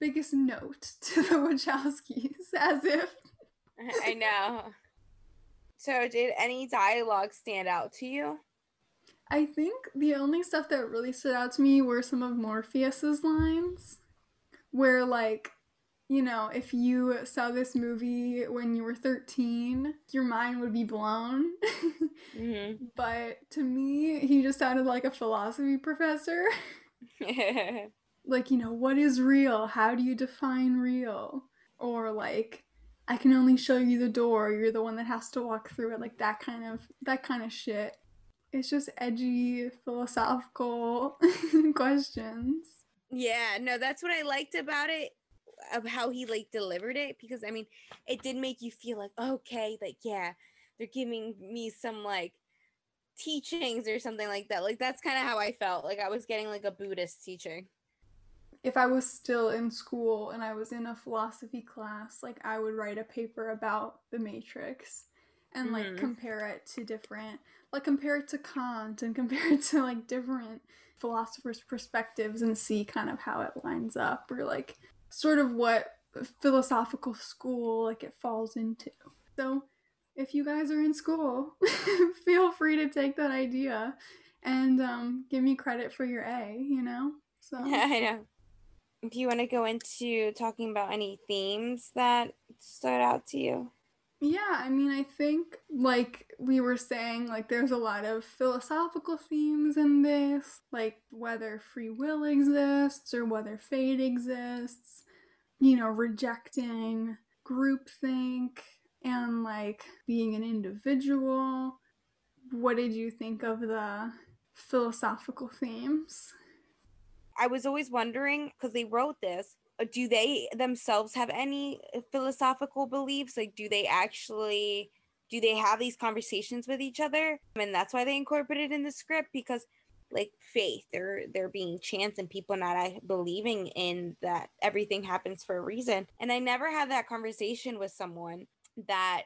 [0.00, 3.10] biggest note to the Wachowskis as if
[4.04, 4.62] I know.
[5.76, 8.40] So did any dialogue stand out to you?
[9.30, 13.22] I think the only stuff that really stood out to me were some of Morpheus's
[13.22, 13.98] lines
[14.70, 15.52] where like
[16.08, 20.84] you know, if you saw this movie when you were 13, your mind would be
[20.84, 21.52] blown.
[22.36, 22.84] mm-hmm.
[22.96, 26.46] But to me, he just sounded like a philosophy professor.
[28.26, 29.66] like, you know, what is real?
[29.66, 31.44] How do you define real?
[31.78, 32.64] Or like,
[33.08, 34.52] I can only show you the door.
[34.52, 36.00] You're the one that has to walk through it.
[36.00, 37.96] Like that kind of that kind of shit.
[38.52, 41.18] It's just edgy philosophical
[41.74, 42.66] questions.
[43.10, 45.12] Yeah, no, that's what I liked about it
[45.74, 47.66] of how he like delivered it because I mean,
[48.06, 50.32] it did make you feel like okay, like yeah,
[50.76, 52.34] they're giving me some like
[53.18, 54.62] teachings or something like that.
[54.62, 55.84] Like that's kind of how I felt.
[55.84, 57.68] Like I was getting like a Buddhist teaching.
[58.68, 62.58] If I was still in school and I was in a philosophy class, like I
[62.58, 65.04] would write a paper about the Matrix
[65.54, 65.96] and like Mhm.
[65.96, 67.40] compare it to different
[67.72, 70.60] like compare it to Kant and compare it to like different
[70.98, 74.76] philosophers' perspectives and see kind of how it lines up or like
[75.08, 75.86] sort of what
[76.42, 78.90] philosophical school like it falls into.
[79.36, 79.64] So
[80.14, 81.56] if you guys are in school,
[82.24, 83.94] feel free to take that idea
[84.42, 87.12] and um, give me credit for your A, you know?
[87.40, 88.26] So I know.
[89.02, 93.70] Do you want to go into talking about any themes that stood out to you?
[94.20, 99.16] Yeah, I mean, I think, like we were saying, like there's a lot of philosophical
[99.16, 105.04] themes in this, like whether free will exists or whether fate exists,
[105.60, 107.16] you know, rejecting
[107.48, 108.58] groupthink
[109.04, 111.78] and like being an individual.
[112.50, 114.12] What did you think of the
[114.54, 116.34] philosophical themes?
[117.38, 119.56] I was always wondering because they wrote this.
[119.80, 123.36] uh, Do they themselves have any uh, philosophical beliefs?
[123.36, 124.90] Like, do they actually
[125.30, 127.38] do they have these conversations with each other?
[127.54, 129.66] And that's why they incorporated in the script because,
[130.10, 135.44] like, faith, there there being chance and people not uh, believing in that everything happens
[135.44, 136.06] for a reason.
[136.20, 138.46] And I never had that conversation with someone
[138.88, 139.24] that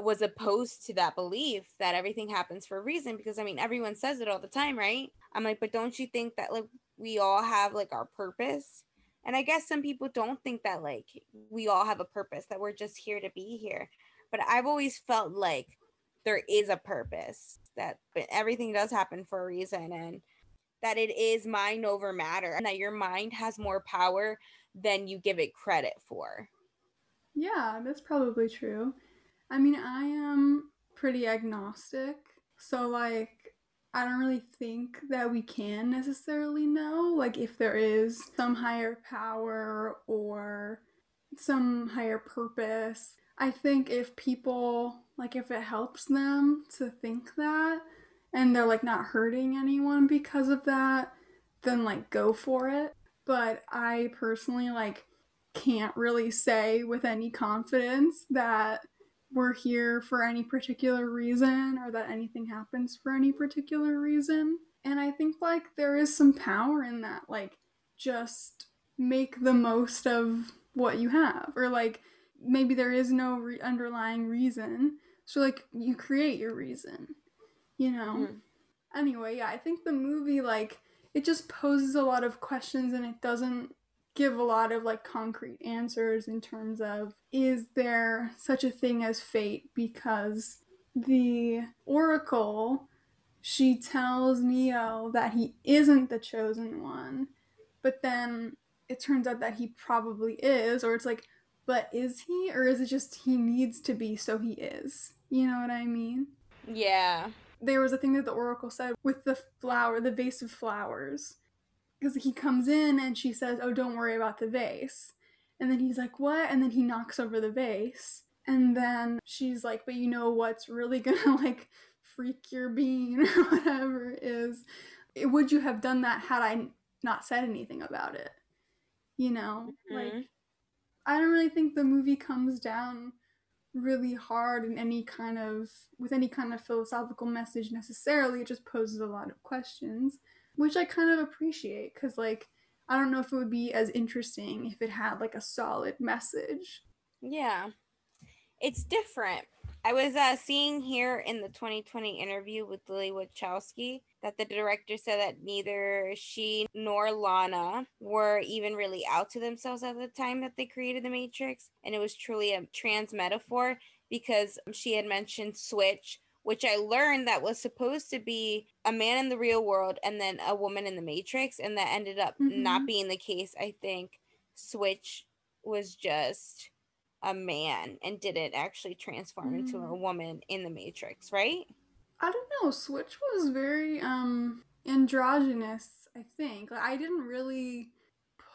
[0.00, 3.94] was opposed to that belief that everything happens for a reason because I mean everyone
[3.94, 5.08] says it all the time, right?
[5.34, 6.64] I'm like, but don't you think that like
[6.98, 8.84] we all have like our purpose?
[9.24, 11.06] And I guess some people don't think that like
[11.50, 13.88] we all have a purpose, that we're just here to be here.
[14.30, 15.66] But I've always felt like
[16.24, 17.98] there is a purpose, that
[18.30, 20.20] everything does happen for a reason and
[20.82, 24.38] that it is mind over matter and that your mind has more power
[24.74, 26.48] than you give it credit for.
[27.34, 28.94] Yeah, that's probably true.
[29.50, 32.16] I mean, I am pretty agnostic,
[32.58, 33.30] so like
[33.98, 38.96] I don't really think that we can necessarily know like if there is some higher
[39.10, 40.82] power or
[41.36, 43.16] some higher purpose.
[43.38, 47.80] I think if people like if it helps them to think that
[48.32, 51.12] and they're like not hurting anyone because of that,
[51.62, 52.94] then like go for it.
[53.26, 55.06] But I personally like
[55.54, 58.82] can't really say with any confidence that
[59.32, 64.58] we're here for any particular reason or that anything happens for any particular reason.
[64.84, 67.22] And I think like there is some power in that.
[67.28, 67.52] Like
[67.98, 68.66] just
[68.96, 72.00] make the most of what you have or like
[72.40, 74.98] maybe there is no re- underlying reason.
[75.26, 77.14] So like you create your reason.
[77.76, 78.14] You know.
[78.28, 78.40] Mhm.
[78.96, 80.78] Anyway, yeah, I think the movie like
[81.14, 83.74] it just poses a lot of questions and it doesn't
[84.18, 89.04] give a lot of like concrete answers in terms of is there such a thing
[89.04, 90.58] as fate because
[90.96, 92.88] the oracle
[93.40, 97.28] she tells neo that he isn't the chosen one
[97.82, 98.56] but then
[98.88, 101.22] it turns out that he probably is or it's like
[101.64, 105.46] but is he or is it just he needs to be so he is you
[105.46, 106.26] know what i mean
[106.66, 107.28] Yeah.
[107.62, 111.36] there was a thing that the oracle said with the flower, the vase of flowers.
[112.00, 115.14] Because he comes in and she says, Oh, don't worry about the vase.
[115.60, 116.50] And then he's like, What?
[116.50, 118.24] And then he knocks over the vase.
[118.46, 121.68] And then she's like, But you know what's really gonna like
[122.16, 124.64] freak your bean or whatever is
[125.16, 126.68] would you have done that had I
[127.02, 128.30] not said anything about it?
[129.16, 129.74] You know?
[129.90, 130.28] Like Mhm.
[131.06, 133.12] I don't really think the movie comes down
[133.74, 135.68] really hard in any kind of
[135.98, 140.18] with any kind of philosophical message necessarily it just poses a lot of questions
[140.58, 142.46] which i kind of appreciate because like
[142.88, 145.94] i don't know if it would be as interesting if it had like a solid
[145.98, 146.82] message
[147.20, 147.70] Yeah.
[148.60, 149.44] It's different.
[149.84, 154.96] I was uh, seeing here in the 2020 interview with Lily Wachowski that the director
[154.96, 160.40] said that neither she nor Lana were even really out to themselves at the time
[160.40, 161.70] that they created The Matrix.
[161.84, 163.78] And it was truly a trans metaphor
[164.10, 169.18] because she had mentioned Switch, which I learned that was supposed to be a man
[169.18, 171.58] in the real world and then a woman in The Matrix.
[171.58, 172.86] And that ended up not Mhm.
[172.86, 173.54] being the case.
[173.60, 174.18] I think
[174.54, 175.26] Switch
[175.62, 176.70] was just
[177.22, 180.00] a man and didn't actually transform into a Mm.
[180.00, 181.66] woman in the Matrix, right?
[182.20, 187.92] i don't know switch was very um androgynous i think like, i didn't really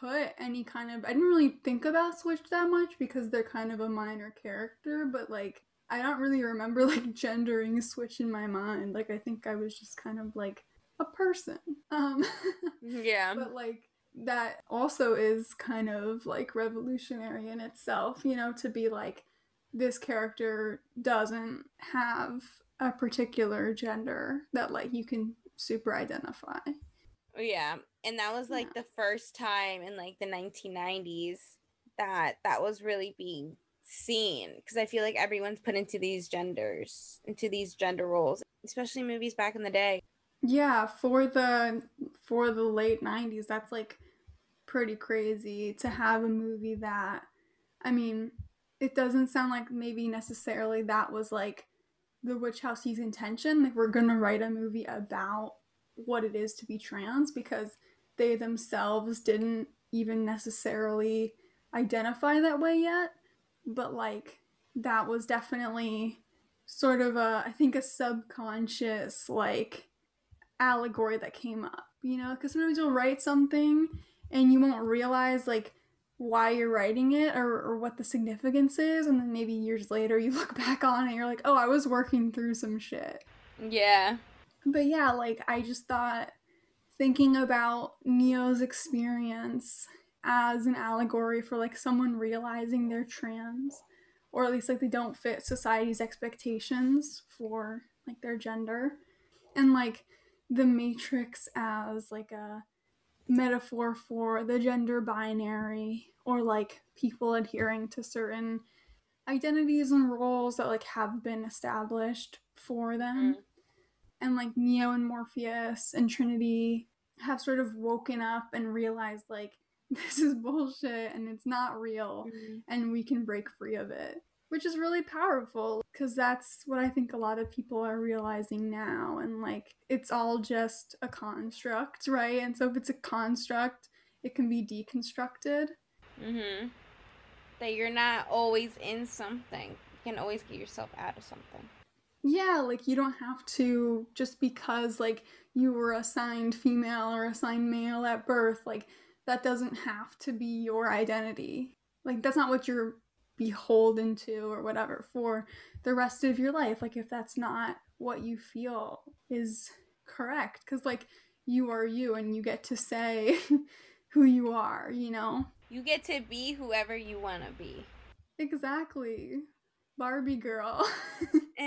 [0.00, 3.72] put any kind of I didn't really think about Switch that much because they're kind
[3.72, 8.46] of a minor character, but like I don't really remember like gendering Switch in my
[8.46, 8.92] mind.
[8.94, 10.64] Like I think I was just kind of like
[11.00, 11.58] a person.
[11.90, 12.24] Um
[12.82, 13.34] Yeah.
[13.34, 13.82] but like
[14.16, 19.24] that also is kind of like revolutionary in itself, you know, to be like
[19.72, 22.42] this character doesn't have
[22.80, 26.58] a particular gender that like you can super identify.
[27.36, 27.76] Yeah.
[28.04, 28.82] And that was like Yeah.
[28.82, 31.38] the first time in like the 1990s
[31.98, 37.20] that that was really being seen because I feel like everyone's put into these genders,
[37.24, 40.00] into these gender roles, especially movies back in the day.
[40.42, 41.82] Yeah, for the
[42.22, 43.98] for the late 90s, that's like
[44.66, 47.22] pretty crazy to have a movie that
[47.82, 48.32] I mean,
[48.80, 51.66] it doesn't sound like maybe necessarily that was like
[52.22, 53.62] the Wachowski's intention.
[53.62, 55.54] Like we're gonna write a movie about
[55.94, 57.76] what it is to be trans because
[58.16, 61.34] they themselves didn't even necessarily
[61.74, 63.12] identify that way yet.
[63.66, 64.38] But like
[64.76, 66.18] that was definitely
[66.66, 69.88] sort of a I think a subconscious like
[70.60, 72.34] allegory that came up, you know?
[72.34, 73.88] Because sometimes you'll write something
[74.30, 75.72] and you won't realize like
[76.16, 80.18] why you're writing it or, or what the significance is, and then maybe years later
[80.18, 83.24] you look back on it and you're like, oh, I was working through some shit.
[83.60, 84.16] Yeah.
[84.66, 86.32] But yeah, like I just thought
[86.96, 89.86] thinking about Neo's experience
[90.24, 93.82] as an allegory for like someone realizing they're trans
[94.32, 98.92] or at least like they don't fit society's expectations for like their gender
[99.54, 100.04] and like
[100.50, 102.64] the matrix as like a
[103.28, 108.60] metaphor for the gender binary or like people adhering to certain
[109.28, 113.42] identities and roles that like have been established for them Mm.
[114.20, 116.88] and like neo and morpheus and trinity
[117.20, 119.52] have sort of woken up and realized like
[119.90, 122.26] this is bullshit and it's not real
[122.68, 124.16] and we can break free of it
[124.48, 128.70] which is really powerful because that's what i think a lot of people are realizing
[128.70, 133.88] now and like it's all just a construct right and so if it's a construct
[134.22, 135.68] it can be deconstructed
[136.22, 136.68] Mm-hmm.
[137.60, 139.70] That you're not always in something.
[139.70, 141.68] You can always get yourself out of something.
[142.22, 145.24] yeah like you don't have to just because like
[145.54, 148.86] you were assigned female or assigned male at birth like
[149.26, 151.76] that doesn't have to be your identity.
[152.04, 152.94] Like that's not what you're
[153.36, 155.46] beholden to or whatever for
[155.82, 156.82] the rest of your life.
[156.82, 159.00] Like if that's not what you feel
[159.30, 159.70] is
[160.06, 161.06] correct because like
[161.46, 163.38] you are you and you get to say
[164.08, 165.46] who you are you know?
[165.70, 167.84] You get to be whoever you want to be.
[168.38, 169.38] exactly.
[169.98, 170.86] Barbie girl.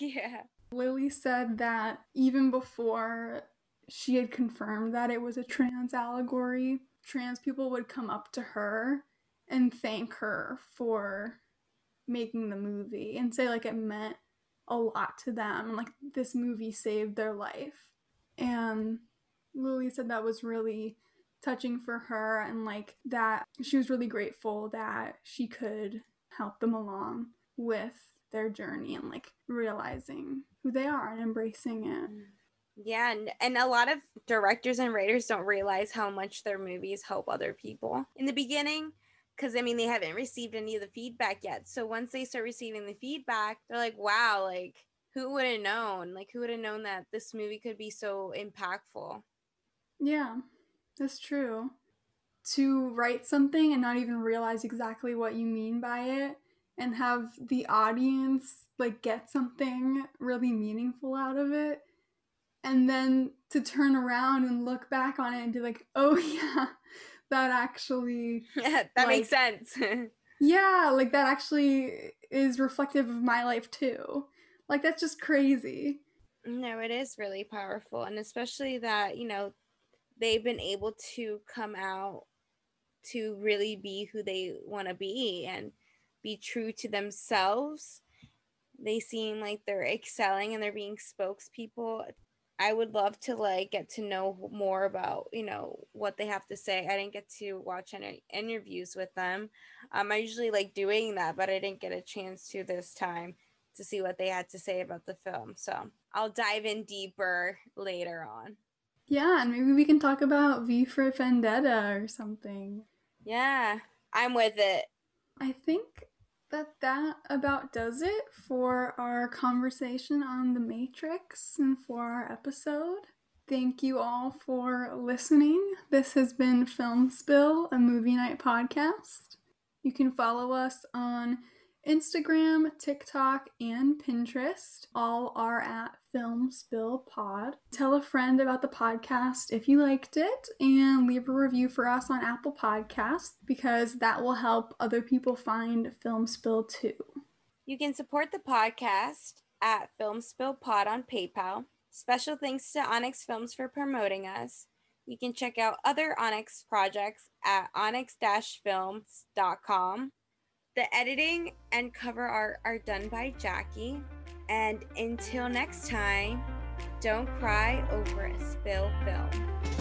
[0.00, 0.42] Yeah.
[0.72, 3.42] lily said that even before
[3.88, 8.40] she had confirmed that it was a trans allegory trans people would come up to
[8.40, 9.04] her
[9.48, 11.36] and thank her for
[12.06, 14.16] making the movie and say like it meant
[14.68, 15.68] a lot to them.
[15.68, 17.74] And like this movie saved their life.
[18.38, 18.98] And
[19.54, 20.96] lily said that was really
[21.42, 26.02] touching for her and like that she was really grateful that she could
[26.36, 27.26] help them along
[27.56, 32.20] with their journey and like realizing who they are and embracing it mm.
[32.76, 37.02] Yeah, and, and a lot of directors and writers don't realize how much their movies
[37.02, 38.92] help other people in the beginning
[39.36, 41.68] because I mean they haven't received any of the feedback yet.
[41.68, 46.14] So once they start receiving the feedback, they're like, "Wow, like who would have known?
[46.14, 49.22] Like who would have known that this movie could be so impactful?"
[49.98, 50.40] yeah
[50.98, 51.70] that's true
[52.44, 56.38] to write something and not even realize exactly what you mean by it
[56.78, 61.82] and have the audience like get something really meaningful out of it
[62.64, 66.66] and then to turn around and look back on it and be like oh yeah
[67.30, 69.76] that actually yeah that Like- makes sense.
[70.40, 74.26] yeah like that actually is reflective of my life too
[74.68, 76.00] like that's just crazy
[76.46, 78.04] No, it is really powerful.
[78.04, 79.52] And especially that, you know,
[80.18, 82.22] they've been able to come out
[83.12, 85.72] to really be who they want to be and
[86.22, 88.00] be true to themselves.
[88.82, 92.04] They seem like they're excelling and they're being spokespeople.
[92.60, 96.46] I would love to like get to know more about, you know, what they have
[96.48, 96.86] to say.
[96.86, 99.50] I didn't get to watch any interviews with them.
[99.92, 103.36] Um, I usually like doing that, but I didn't get a chance to this time
[103.76, 105.54] to see what they had to say about the film.
[105.56, 108.56] So I'll dive in deeper later on.
[109.08, 112.84] yeah and maybe we can talk about v for vendetta or something
[113.24, 113.78] Yeah,
[114.12, 114.86] I'm with it.
[115.40, 115.84] I think
[116.50, 123.06] that that about does it for our conversation on the Matrix and for our episode.
[123.48, 125.60] Thank you all for listening.
[125.90, 129.36] This has been Film Spill, a movie night podcast.
[129.82, 131.38] You can follow us on
[131.86, 134.86] Instagram, TikTok, and Pinterest.
[134.94, 137.56] All are at Film Spill Pod.
[137.72, 141.88] Tell a friend about the podcast if you liked it and leave a review for
[141.88, 146.94] us on Apple Podcasts because that will help other people find Film Spill too.
[147.66, 151.64] You can support the podcast at Film Spill Pod on PayPal.
[151.90, 154.66] Special thanks to Onyx Films for promoting us.
[155.06, 160.12] You can check out other Onyx projects at onyx-films.com.
[160.76, 164.00] The editing and cover art are done by Jackie.
[164.48, 166.44] And until next time,
[167.00, 169.79] don't cry over a spill film.